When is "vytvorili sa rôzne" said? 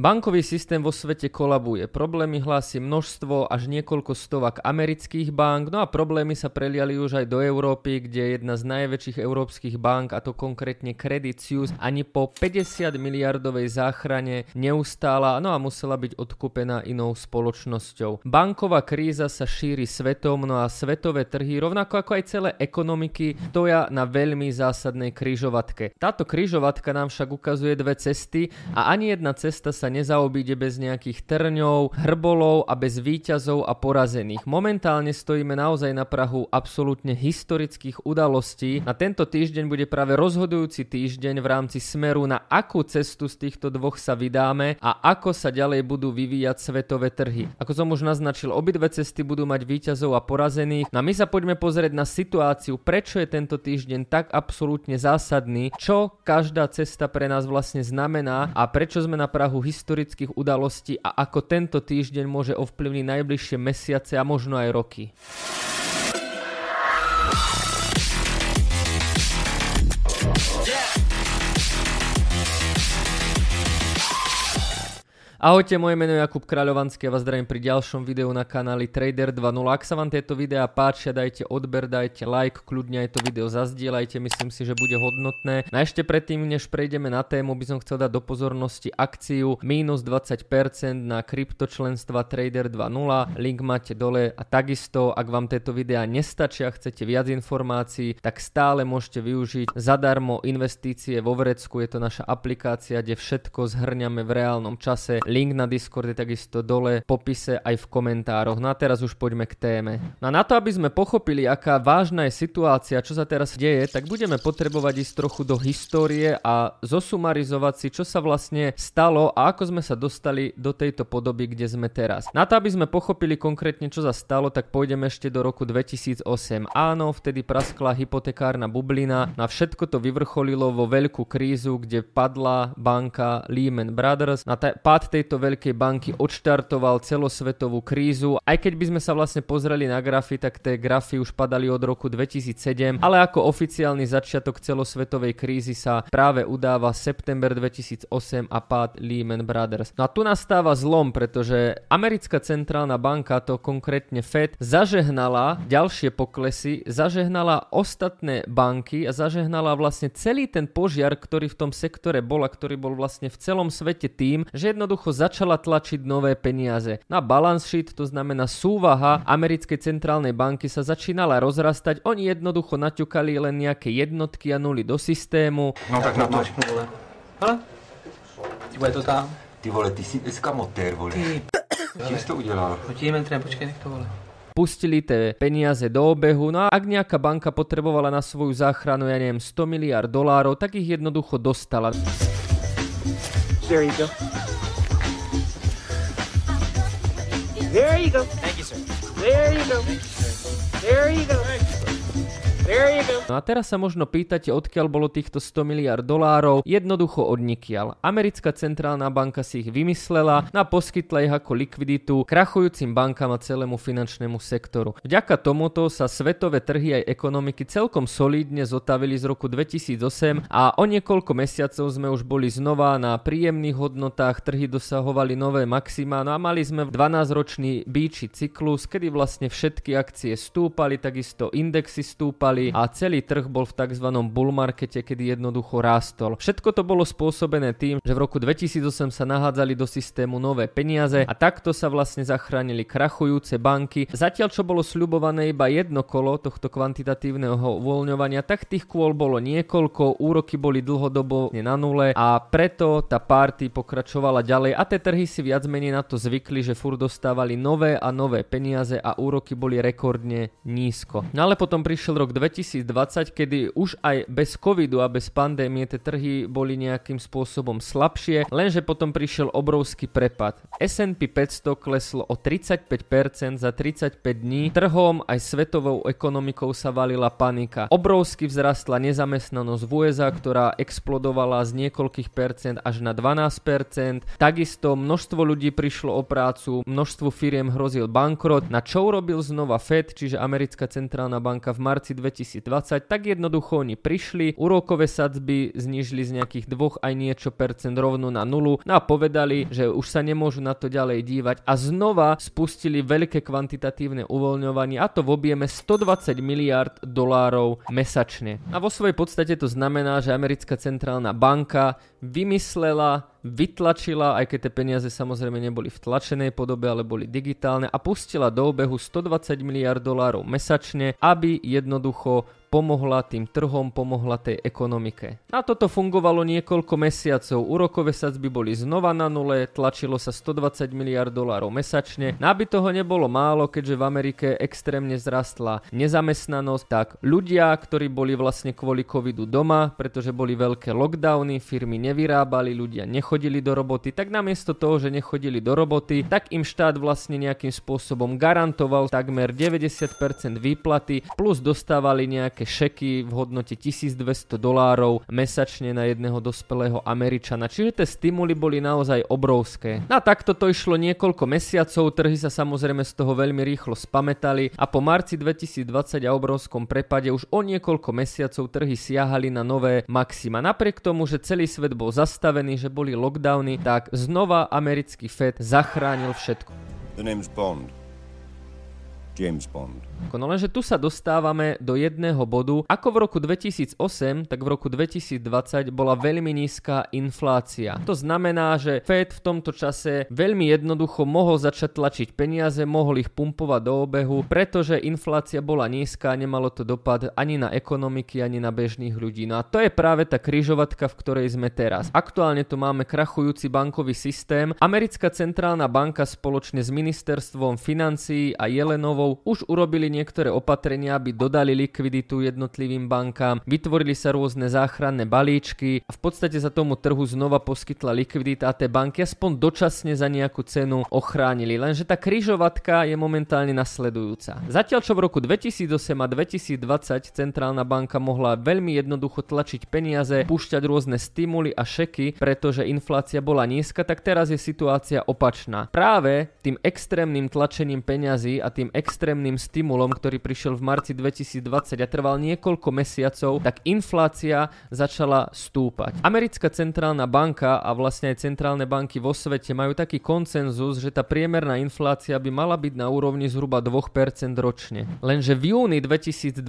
413.62-414.66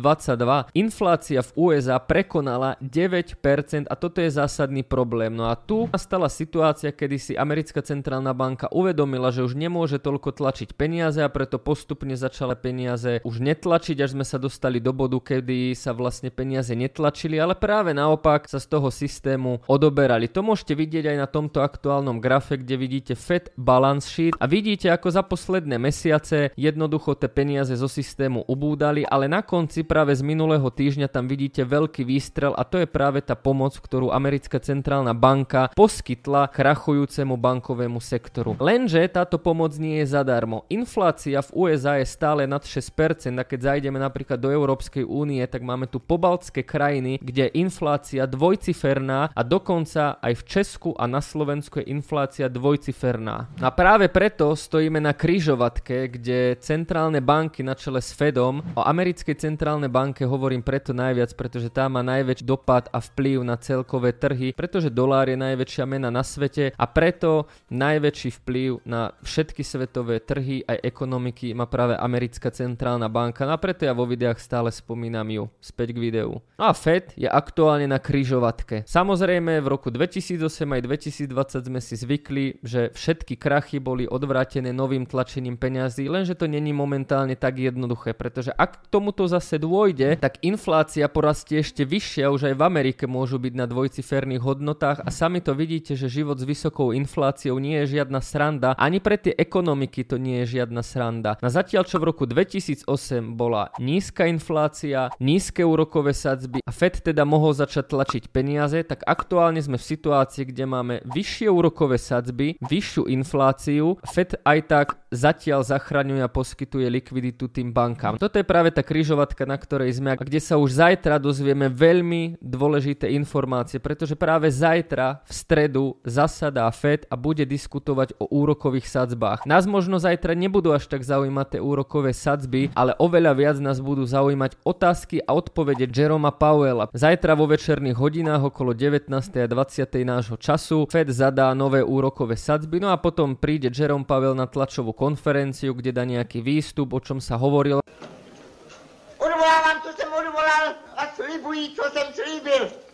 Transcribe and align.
inflácia 0.75 1.39
v 1.39 1.51
USA 1.71 2.03
prekonala 2.03 2.75
9% 2.83 3.87
a 3.87 3.95
toto 3.95 4.19
je 4.19 4.27
zásadný 4.27 4.83
problém. 4.83 5.31
No 5.31 5.47
a 5.47 5.55
tu 5.55 5.87
nastala 5.87 6.27
situácia, 6.27 6.91
kedy 6.91 7.15
si 7.15 7.33
americká 7.39 7.79
centrálna 7.79 8.35
banka 8.35 8.67
uvedomila, 8.75 9.31
že 9.31 9.47
už 9.47 9.55
nemôže 9.55 10.03
toľko 10.03 10.35
tlačiť 10.35 10.75
peniaze 10.75 11.23
a 11.23 11.31
preto 11.31 11.55
postupne 11.63 12.19
začala 12.19 12.59
peniaze 12.59 13.20
už 13.23 13.41
netlačiť, 13.41 13.97
až 14.01 14.13
sme 14.17 14.25
sa 14.25 14.41
dostali 14.41 14.83
do 14.83 14.91
bodu, 14.91 15.17
kedy 15.21 15.73
sa 15.77 15.93
vlastne 15.95 16.29
peniaze 16.33 16.73
netlačili, 16.73 17.37
ale 17.37 17.55
práve 17.55 17.93
naopak 17.93 18.49
sa 18.49 18.57
z 18.57 18.67
toho 18.67 18.89
systému 18.89 19.63
odoberali. 19.69 20.27
To 20.29 20.43
môžete 20.43 20.73
vidieť 20.73 21.13
aj 21.13 21.17
na 21.17 21.27
tomto 21.29 21.63
aktuálnom 21.63 22.19
grafe, 22.19 22.57
kde 22.59 22.75
vidíte 22.77 23.13
Fed 23.15 23.53
balance 23.57 24.09
sheet 24.09 24.35
a 24.37 24.45
vidíte, 24.49 24.89
ako 24.89 25.07
za 25.13 25.23
posledné 25.25 25.77
mesiace 25.77 26.51
jednoducho 26.57 27.15
tie 27.17 27.29
peniaze 27.31 27.73
zo 27.77 27.87
systému 27.87 28.45
ubúdali, 28.45 29.05
ale 29.05 29.29
na 29.29 29.45
konci 29.45 29.85
práve 29.85 30.13
z 30.17 30.23
minulého 30.25 30.67
týždňa 30.67 31.07
tam 31.09 31.25
vidíte 31.29 31.63
veľký 31.65 32.03
výstrel 32.05 32.53
a 32.57 32.63
to 32.67 32.81
je 32.81 32.87
práve 32.87 33.21
tá 33.21 33.33
pomoc, 33.37 33.77
ktorú 33.77 34.13
americká 34.13 34.59
centrálna 34.59 35.13
banka 35.17 35.73
poskytla 35.73 36.51
krachujúcemu 36.51 37.35
bankovému 37.37 37.99
sektoru. 38.01 38.57
Lenže 38.61 39.01
táto 39.09 39.41
pomoc 39.41 39.73
nie 39.77 40.03
je 40.03 40.13
zadarmo. 40.13 40.65
Inflácia 40.69 41.41
v 41.41 41.69
USA 41.69 41.97
je 41.97 42.07
stále 42.07 42.45
nad 42.45 42.61
6%, 42.61 42.91
a 43.01 43.43
keď 43.43 43.59
zajdeme 43.73 43.97
napríklad 43.97 44.37
do 44.37 44.53
Európskej 44.53 45.01
únie, 45.01 45.41
tak 45.49 45.65
máme 45.65 45.89
tu 45.89 45.97
pobaltské 45.97 46.61
krajiny, 46.61 47.17
kde 47.17 47.49
je 47.49 47.57
inflácia 47.57 48.29
dvojciferná 48.29 49.33
a 49.33 49.41
dokonca 49.41 50.21
aj 50.21 50.33
v 50.37 50.43
Česku 50.45 50.89
a 50.93 51.09
na 51.09 51.17
Slovensku 51.17 51.81
je 51.81 51.89
inflácia 51.89 52.45
dvojciferná. 52.45 53.49
A 53.57 53.69
práve 53.73 54.11
preto 54.11 54.53
stojíme 54.53 55.01
na 55.01 55.15
kryžovatke, 55.15 56.13
kde 56.13 56.61
centrálne 56.61 57.23
banky 57.25 57.65
na 57.65 57.73
čele 57.73 58.03
s 58.03 58.13
Fedom, 58.13 58.61
o 58.77 58.81
americkej 58.85 59.33
centrálnej 59.39 59.89
banke 59.89 60.21
hovorím 60.27 60.61
preto 60.61 60.93
najviac, 60.93 61.33
pretože 61.33 61.73
tá 61.73 61.87
má 61.87 62.05
najväčší 62.05 62.45
dopad 62.45 62.91
a 62.93 63.01
vplyv 63.01 63.41
na 63.41 63.57
celkové 63.57 64.13
trhy, 64.13 64.53
pretože 64.53 64.93
dolár 64.93 65.25
je 65.25 65.39
najväčšia 65.39 65.85
mena 65.89 66.13
na 66.13 66.21
svete 66.21 66.75
a 66.77 66.85
preto 66.85 67.49
najväčší 67.73 68.29
vplyv 68.43 68.85
na 68.85 69.15
všetky 69.23 69.63
svetové 69.63 70.19
trhy 70.19 70.61
aj 70.67 70.83
ekonomiky 70.83 71.55
má 71.55 71.63
práve 71.71 71.95
americká 71.95 72.51
centrálna 72.51 72.90
centrálna 72.91 73.07
banka, 73.07 73.47
no 73.47 73.55
a 73.55 73.59
preto 73.61 73.87
ja 73.87 73.95
vo 73.95 74.03
videách 74.03 74.35
stále 74.35 74.67
spomínam 74.67 75.23
ju. 75.31 75.43
Späť 75.63 75.95
k 75.95 75.97
videu. 76.11 76.43
No 76.59 76.67
a 76.67 76.73
Fed 76.75 77.15
je 77.15 77.23
aktuálne 77.23 77.87
na 77.87 78.03
kryžovatke. 78.03 78.83
Samozrejme 78.83 79.63
v 79.63 79.67
roku 79.71 79.87
2008 79.87 80.43
aj 80.75 80.81
2020 80.83 81.69
sme 81.71 81.79
si 81.79 81.95
zvykli, 81.95 82.59
že 82.59 82.91
všetky 82.91 83.39
krachy 83.39 83.79
boli 83.79 84.03
odvrátené 84.11 84.75
novým 84.75 85.07
tlačením 85.07 85.55
peňazí, 85.55 86.11
lenže 86.11 86.35
to 86.35 86.51
není 86.51 86.75
momentálne 86.75 87.39
tak 87.39 87.63
jednoduché, 87.63 88.11
pretože 88.11 88.51
ak 88.51 88.83
k 88.83 88.85
tomuto 88.91 89.23
zase 89.23 89.55
dôjde, 89.55 90.19
tak 90.19 90.43
inflácia 90.43 91.07
porastie 91.07 91.63
ešte 91.63 91.87
vyššia, 91.87 92.27
už 92.27 92.51
aj 92.51 92.55
v 92.59 92.65
Amerike 92.67 93.07
môžu 93.07 93.39
byť 93.39 93.53
na 93.55 93.65
dvojciferných 93.71 94.43
hodnotách 94.43 94.99
a 94.99 95.09
sami 95.13 95.39
to 95.39 95.55
vidíte, 95.55 95.95
že 95.95 96.11
život 96.11 96.35
s 96.35 96.43
vysokou 96.43 96.91
infláciou 96.91 97.55
nie 97.55 97.79
je 97.85 97.99
žiadna 98.01 98.19
sranda, 98.19 98.75
ani 98.75 98.99
pre 98.99 99.15
tie 99.15 99.31
ekonomiky 99.31 100.03
to 100.03 100.19
nie 100.19 100.43
je 100.43 100.59
žiadna 100.59 100.83
sranda. 100.83 101.39
Na 101.39 101.47
zatiaľ 101.47 101.87
čo 101.87 102.01
v 102.01 102.09
roku 102.11 102.27
2008 102.85 103.37
bola 103.37 103.69
nízka 103.77 104.25
inflácia, 104.25 105.13
nízke 105.21 105.61
úrokové 105.61 106.13
sadzby 106.13 106.59
a 106.65 106.71
Fed 106.73 107.01
teda 107.01 107.23
mohol 107.25 107.53
začať 107.53 107.85
tlačiť 107.93 108.23
peniaze, 108.33 108.81
tak 108.85 109.05
aktuálne 109.05 109.61
sme 109.61 109.77
v 109.77 109.89
situácii, 109.93 110.49
kde 110.49 110.65
máme 110.65 110.95
vyššie 111.05 111.47
úrokové 111.49 112.01
sadzby, 112.01 112.57
vyššiu 112.61 113.05
infláciu, 113.11 114.01
Fed 114.07 114.37
aj 114.41 114.59
tak 114.65 114.87
zatiaľ 115.11 115.67
zachraňuje 115.67 116.23
a 116.23 116.31
poskytuje 116.31 116.87
likviditu 116.87 117.51
tým 117.51 117.75
bankám. 117.75 118.15
Toto 118.15 118.39
je 118.39 118.47
práve 118.47 118.71
tá 118.71 118.81
kryžovatka, 118.81 119.43
na 119.43 119.59
ktorej 119.59 119.99
sme 119.99 120.15
a 120.15 120.19
kde 120.19 120.39
sa 120.39 120.55
už 120.55 120.79
zajtra 120.79 121.19
dozvieme 121.19 121.67
veľmi 121.67 122.39
dôležité 122.39 123.11
informácie, 123.11 123.83
pretože 123.83 124.15
práve 124.15 124.47
zajtra 124.47 125.21
v 125.27 125.31
stredu 125.31 125.85
zasadá 126.07 126.65
Fed 126.71 127.05
a 127.11 127.19
bude 127.19 127.43
diskutovať 127.43 128.15
o 128.17 128.25
úrokových 128.31 128.87
sadzbách. 128.87 129.43
Nás 129.43 129.67
možno 129.67 129.99
zajtra 129.99 130.31
nebudú 130.31 130.71
až 130.71 130.87
tak 130.87 131.03
zaujímať 131.03 131.57
tie 131.57 131.61
úrokové 131.61 132.15
sadzby, 132.15 132.70
ale 132.75 132.95
oveľa 132.99 133.33
viac 133.35 133.57
nás 133.59 133.79
budú 133.83 134.07
zaujímať 134.07 134.59
otázky 134.63 135.23
a 135.23 135.35
odpovede 135.35 135.87
Jeroma 135.87 136.31
Powella. 136.31 136.87
Zajtra 136.91 137.35
vo 137.35 137.47
večerných 137.47 137.97
hodinách 137.97 138.51
okolo 138.51 138.75
19. 138.75 139.11
a 139.39 139.47
20. 139.47 140.07
nášho 140.07 140.37
času 140.39 140.87
Fed 140.87 141.11
zadá 141.11 141.51
nové 141.53 141.83
úrokové 141.83 142.39
sadzby, 142.39 142.79
no 142.79 142.91
a 142.91 142.97
potom 142.99 143.35
príde 143.35 143.71
Jerome 143.71 144.07
Powell 144.07 144.35
na 144.35 144.47
tlačovú 144.47 144.95
konferenciu, 144.95 145.75
kde 145.75 145.91
dá 145.95 146.03
nejaký 146.03 146.43
výstup, 146.43 146.93
o 146.95 146.99
čom 146.99 147.19
sa 147.19 147.39
hovorilo. 147.39 147.81
Odvolávám, 149.17 149.77
co 149.85 149.89
jsem 149.93 150.09
odvolal 150.13 150.65
a 150.97 151.01
slibuji, 151.15 151.69
co 151.75 151.83
jsem 151.93 152.07
slíbil. 152.13 152.90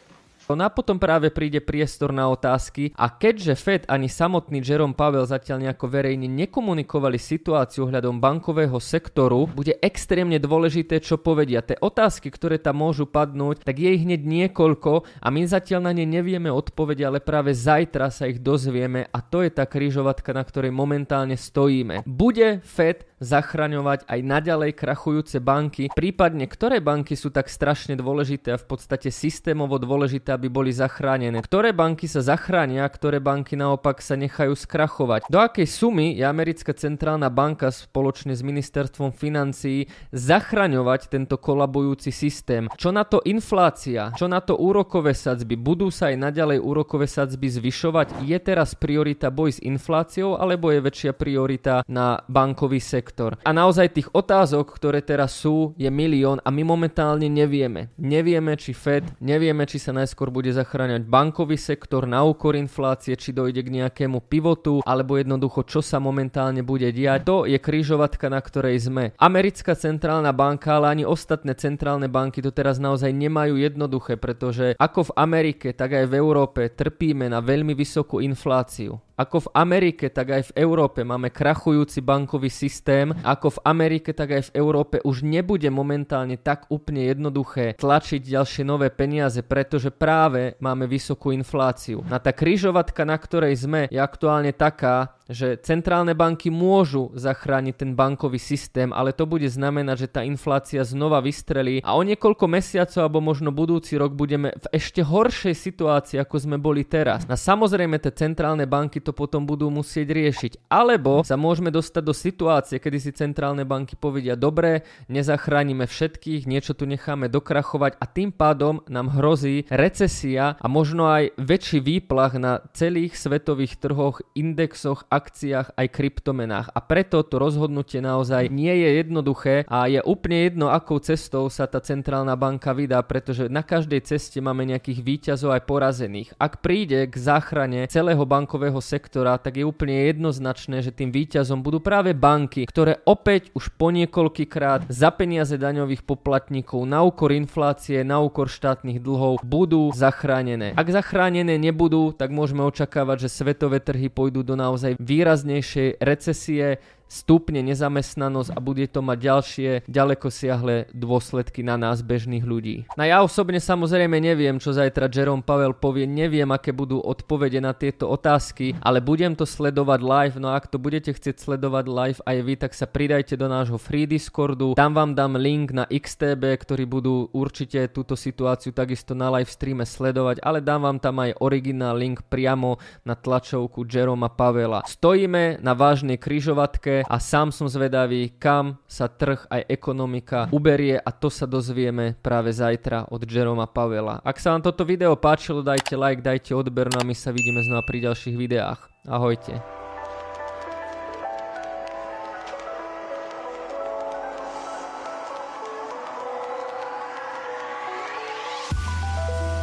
No 0.47 0.63
a 0.63 0.71
potom 0.71 0.95
práve 0.95 1.27
príde 1.27 1.59
priestor 1.59 2.15
na 2.15 2.31
otázky 2.31 2.95
a 2.95 3.11
keďže 3.11 3.53
Fed 3.59 3.83
ani 3.91 4.07
samotný 4.07 4.63
Jerome 4.63 4.95
Powell 4.95 5.27
zatiaľ 5.27 5.67
nejako 5.67 5.91
verejne 5.91 6.31
nekomunikovali 6.31 7.19
situáciu 7.19 7.91
hľadom 7.91 8.23
bankového 8.23 8.79
sektoru, 8.79 9.51
bude 9.51 9.75
extrémne 9.83 10.39
dôležité, 10.39 11.03
čo 11.03 11.19
povedia. 11.19 11.59
Tie 11.59 11.75
otázky, 11.75 12.31
ktoré 12.31 12.63
tam 12.63 12.79
môžu 12.79 13.03
padnúť, 13.11 13.67
tak 13.67 13.75
je 13.75 13.91
ich 13.91 14.07
hneď 14.07 14.23
niekoľko 14.23 15.03
a 15.19 15.27
my 15.27 15.43
zatiaľ 15.43 15.91
na 15.91 15.91
ne 15.91 16.07
nevieme 16.07 16.47
odpovede, 16.47 17.03
ale 17.03 17.19
práve 17.19 17.51
zajtra 17.51 18.07
sa 18.07 18.31
ich 18.31 18.39
dozvieme 18.39 19.11
a 19.11 19.19
to 19.19 19.43
je 19.43 19.51
tá 19.51 19.67
krížovatka, 19.67 20.31
na 20.31 20.47
ktorej 20.47 20.71
momentálne 20.71 21.35
stojíme. 21.35 22.07
Bude 22.07 22.63
Fed 22.63 23.03
zachraňovať 23.17 24.05
aj 24.05 24.19
naďalej 24.21 24.71
krachujúce 24.77 25.41
banky, 25.41 25.89
prípadne 25.89 26.45
ktoré 26.45 26.77
banky 26.77 27.17
sú 27.17 27.33
tak 27.33 27.49
strašne 27.49 27.97
dôležité 27.97 28.53
a 28.53 28.61
v 28.61 28.65
podstate 28.69 29.09
systémovo 29.09 29.81
dôležité, 29.81 30.33
aby 30.37 30.47
boli 30.49 30.69
zachránené. 30.69 31.41
Ktoré 31.41 31.73
banky 31.73 32.05
sa 32.05 32.21
zachránia, 32.21 32.85
ktoré 32.85 33.17
banky 33.17 33.57
naopak 33.57 33.99
sa 34.01 34.13
nechajú 34.13 34.53
skrachovať. 34.53 35.29
Do 35.29 35.41
akej 35.41 35.65
sumy 35.65 36.13
je 36.13 36.25
americká 36.25 36.77
centrálna 36.77 37.33
banka 37.33 37.73
spoločne 37.73 38.37
s 38.37 38.45
ministerstvom 38.45 39.09
financií 39.13 39.89
zachraňovať 40.13 41.09
tento 41.09 41.41
kolabujúci 41.41 42.13
systém? 42.13 42.69
Čo 42.77 42.93
na 42.93 43.01
to 43.01 43.25
inflácia? 43.25 44.13
Čo 44.13 44.29
na 44.29 44.41
to 44.45 44.57
úrokové 44.61 45.17
sadzby? 45.17 45.57
Budú 45.57 45.89
sa 45.89 46.13
aj 46.13 46.17
naďalej 46.21 46.59
úrokové 46.61 47.09
sadzby 47.09 47.49
zvyšovať? 47.49 48.21
Je 48.21 48.37
teraz 48.37 48.77
priorita 48.77 49.33
boj 49.33 49.57
s 49.57 49.59
infláciou 49.65 50.37
alebo 50.37 50.69
je 50.69 50.85
väčšia 50.85 51.11
priorita 51.17 51.81
na 51.89 52.21
bankový 52.29 52.77
sektor? 52.77 53.06
A 53.43 53.51
naozaj 53.55 53.95
tých 53.95 54.09
otázok, 54.11 54.75
ktoré 54.75 54.99
teraz 54.99 55.37
sú, 55.37 55.71
je 55.79 55.87
milión 55.87 56.43
a 56.43 56.49
my 56.51 56.63
momentálne 56.67 57.31
nevieme. 57.31 57.93
Nevieme, 57.95 58.59
či 58.59 58.75
Fed, 58.75 59.07
nevieme, 59.23 59.63
či 59.63 59.79
sa 59.79 59.95
najskôr 59.95 60.27
bude 60.33 60.51
zachráňať 60.51 61.07
bankový 61.07 61.55
sektor 61.55 62.03
na 62.03 62.23
úkor 62.27 62.59
inflácie, 62.59 63.15
či 63.15 63.31
dojde 63.31 63.63
k 63.63 63.73
nejakému 63.83 64.27
pivotu, 64.27 64.83
alebo 64.83 65.15
jednoducho, 65.15 65.63
čo 65.63 65.79
sa 65.79 66.03
momentálne 66.03 66.61
bude 66.61 66.91
diať. 66.91 67.23
To 67.25 67.37
je 67.47 67.57
krížovatka, 67.57 68.27
na 68.27 68.43
ktorej 68.43 68.87
sme. 68.87 69.15
Americká 69.17 69.73
centrálna 69.73 70.35
banka, 70.35 70.77
ale 70.77 70.99
ani 70.99 71.03
ostatné 71.07 71.55
centrálne 71.55 72.11
banky 72.11 72.43
to 72.43 72.51
teraz 72.51 72.77
naozaj 72.77 73.09
nemajú 73.11 73.55
jednoduché, 73.57 74.19
pretože 74.19 74.75
ako 74.75 75.11
v 75.11 75.15
Amerike, 75.17 75.67
tak 75.71 75.95
aj 75.95 76.05
v 76.11 76.17
Európe 76.19 76.61
trpíme 76.69 77.31
na 77.31 77.39
veľmi 77.39 77.73
vysokú 77.73 78.19
infláciu. 78.21 78.99
Ako 79.17 79.49
v 79.49 79.53
Amerike, 79.57 80.13
tak 80.13 80.29
aj 80.29 80.53
v 80.53 80.55
Európe 80.61 81.01
máme 81.01 81.33
krachujúci 81.33 82.05
bankový 82.05 82.53
systém. 82.53 83.09
Ako 83.25 83.57
v 83.57 83.63
Amerike, 83.65 84.13
tak 84.13 84.29
aj 84.29 84.53
v 84.53 84.61
Európe 84.61 85.01
už 85.01 85.25
nebude 85.25 85.65
momentálne 85.73 86.37
tak 86.37 86.69
úplne 86.69 87.09
jednoduché 87.09 87.73
tlačiť 87.81 88.21
ďalšie 88.21 88.61
nové 88.61 88.93
peniaze, 88.93 89.41
pretože 89.41 89.89
práve 89.89 90.53
máme 90.61 90.85
vysokú 90.85 91.33
infláciu. 91.33 92.05
Na 92.05 92.21
tá 92.21 92.29
kryžovatka, 92.29 93.09
na 93.09 93.17
ktorej 93.17 93.57
sme, 93.57 93.89
je 93.89 93.97
aktuálne 93.97 94.53
taká, 94.53 95.17
že 95.27 95.59
centrálne 95.59 96.15
banky 96.15 96.47
môžu 96.47 97.11
zachrániť 97.17 97.75
ten 97.75 97.91
bankový 97.97 98.39
systém, 98.39 98.95
ale 98.95 99.11
to 99.11 99.27
bude 99.27 99.43
znamenať, 99.49 100.07
že 100.07 100.13
tá 100.13 100.21
inflácia 100.23 100.79
znova 100.87 101.19
vystrelí 101.19 101.83
a 101.83 101.99
o 101.99 102.01
niekoľko 102.05 102.45
mesiacov 102.47 103.01
alebo 103.03 103.19
možno 103.19 103.51
budúci 103.51 103.99
rok 103.99 104.15
budeme 104.15 104.55
v 104.55 104.67
ešte 104.71 105.03
horšej 105.03 105.55
situácii, 105.55 106.17
ako 106.23 106.35
sme 106.39 106.55
boli 106.55 106.87
teraz. 106.87 107.27
A 107.27 107.35
samozrejme 107.35 107.99
tie 107.99 108.15
centrálne 108.15 108.63
banky 108.63 109.03
to 109.07 109.15
potom 109.15 109.47
budú 109.47 109.71
musieť 109.71 110.11
riešiť. 110.11 110.67
Alebo 110.67 111.23
sa 111.23 111.39
môžeme 111.39 111.71
dostať 111.71 112.03
do 112.03 112.11
situácie, 112.11 112.83
kedy 112.83 112.97
si 112.99 113.11
centrálne 113.15 113.63
banky 113.63 113.95
povedia, 113.95 114.35
dobre, 114.35 114.83
nezachránime 115.07 115.87
všetkých, 115.87 116.43
niečo 116.43 116.75
tu 116.75 116.83
necháme 116.83 117.31
dokrachovať 117.31 117.95
a 117.95 118.05
tým 118.11 118.35
pádom 118.35 118.83
nám 118.91 119.15
hrozí 119.15 119.63
recesia 119.71 120.59
a 120.59 120.67
možno 120.67 121.07
aj 121.07 121.31
väčší 121.39 121.79
výplach 121.79 122.35
na 122.35 122.59
celých 122.75 123.15
svetových 123.15 123.79
trhoch, 123.79 124.19
indexoch 124.35 125.07
akciách 125.07 125.79
aj 125.79 125.87
kryptomenách. 125.87 126.67
A 126.75 126.79
preto 126.83 127.23
to 127.23 127.39
rozhodnutie 127.39 128.03
naozaj 128.03 128.51
nie 128.51 128.73
je 128.73 128.89
jednoduché 128.99 129.63
a 129.71 129.87
je 129.87 130.03
úplne 130.03 130.51
jedno, 130.51 130.67
akou 130.73 130.99
cestou 130.99 131.47
sa 131.47 131.69
tá 131.69 131.79
centrálna 131.79 132.35
banka 132.35 132.75
vydá, 132.75 132.99
pretože 133.05 133.47
na 133.47 133.63
každej 133.63 134.03
ceste 134.03 134.43
máme 134.43 134.67
nejakých 134.67 134.99
výťazov 134.99 135.55
aj 135.55 135.63
porazených. 135.63 136.33
Ak 136.35 136.59
príde 136.59 137.05
k 137.07 137.15
záchrane 137.15 137.85
celého 137.87 138.25
bankového 138.25 138.81
sektora, 138.81 138.96
tak 139.05 139.61
je 139.61 139.65
úplne 139.67 140.09
jednoznačné, 140.09 140.81
že 140.81 140.89
tým 140.89 141.13
výťazom 141.13 141.61
budú 141.61 141.77
práve 141.77 142.17
banky, 142.17 142.65
ktoré 142.65 142.97
opäť 143.05 143.53
už 143.53 143.69
po 143.77 143.93
niekoľkýkrát 143.93 144.89
za 144.89 145.13
peniaze 145.13 145.53
daňových 145.59 146.01
poplatníkov 146.01 146.81
na 146.89 147.05
úkor 147.05 147.29
inflácie, 147.29 148.01
na 148.01 148.17
úkor 148.17 148.49
štátnych 148.49 148.97
dlhov 148.97 149.43
budú 149.45 149.93
zachránené. 149.93 150.73
Ak 150.73 150.89
zachránené 150.89 151.59
nebudú, 151.59 152.15
tak 152.15 152.33
môžeme 152.33 152.65
očakávať, 152.65 153.27
že 153.27 153.35
svetové 153.37 153.83
trhy 153.83 154.09
pôjdu 154.09 154.41
do 154.41 154.57
naozaj 154.57 154.97
výraznejšej 154.97 156.01
recesie, 156.01 156.79
stúpne 157.07 157.63
nezamestnanosť 157.63 158.53
a 158.53 158.59
bude 158.59 158.85
to 158.87 158.99
mať 159.03 159.17
ďalšie 159.19 159.69
ďaleko 159.87 160.27
siahle 160.27 160.91
dôsledky 160.91 161.63
na 161.63 161.79
nás 161.79 162.03
bežných 162.03 162.43
ľudí. 162.43 162.85
No 162.95 163.03
ja 163.03 163.23
osobne 163.23 163.59
samozrejme 163.59 164.19
neviem, 164.19 164.59
čo 164.59 164.75
zajtra 164.75 165.09
Jerome 165.11 165.43
Powell 165.43 165.75
povie, 165.75 166.05
neviem, 166.05 166.47
aké 166.51 166.75
budú 166.75 166.99
odpovede 166.99 167.63
na 167.63 167.71
tieto 167.71 168.11
otázky, 168.11 168.75
ale 168.83 168.99
budem 168.99 169.33
to 169.33 169.47
sledovať 169.47 169.99
live, 170.03 170.35
no 170.37 170.51
ak 170.51 170.67
to 170.67 170.77
budete 170.77 171.15
chcieť 171.15 171.39
sledovať 171.39 171.85
live 171.87 172.19
aj 172.27 172.37
vy, 172.43 172.53
tak 172.59 172.71
sa 172.75 172.85
pridajte 172.85 173.39
do 173.39 173.47
nášho 173.47 173.79
free 173.79 174.05
Discordu, 174.05 174.75
tam 174.75 174.93
vám 174.93 175.15
dám 175.15 175.39
link 175.39 175.71
na 175.71 175.87
XTB, 175.87 176.43
ktorí 176.59 176.83
budú 176.83 177.31
určite 177.31 177.87
túto 177.91 178.19
situáciu 178.19 178.75
takisto 178.75 179.15
na 179.15 179.31
live 179.33 179.49
streame 179.49 179.87
sledovať, 179.87 180.43
ale 180.43 180.59
dám 180.59 180.83
vám 180.83 180.97
tam 180.99 181.23
aj 181.23 181.39
originál 181.39 181.95
link 181.95 182.25
priamo 182.27 182.81
na 183.07 183.15
tlačovku 183.15 183.85
Jeroma 183.87 184.27
Pavela. 184.27 184.83
Stojíme 184.85 185.61
na 185.61 185.73
vážnej 185.77 186.17
kryžovatke, 186.17 186.96
a 187.05 187.17
sám 187.21 187.53
som 187.53 187.69
zvedavý, 187.69 188.33
kam 188.39 188.79
sa 188.89 189.05
trh 189.11 189.45
aj 189.51 189.67
ekonomika 189.69 190.49
uberie 190.49 190.97
a 190.97 191.09
to 191.13 191.29
sa 191.29 191.45
dozvieme 191.45 192.17
práve 192.19 192.49
zajtra 192.49 193.09
od 193.13 193.21
Jeroma 193.25 193.69
Pavela. 193.69 194.23
Ak 194.25 194.41
sa 194.41 194.55
vám 194.55 194.65
toto 194.65 194.87
video 194.87 195.13
páčilo, 195.19 195.61
dajte 195.61 195.93
like, 195.93 196.23
dajte 196.23 196.55
odber, 196.57 196.89
no 196.89 197.01
a 197.01 197.07
my 197.07 197.13
sa 197.13 197.29
vidíme 197.29 197.61
znova 197.65 197.83
pri 197.85 198.07
ďalších 198.07 198.35
videách. 198.37 198.79
Ahojte. 199.07 199.86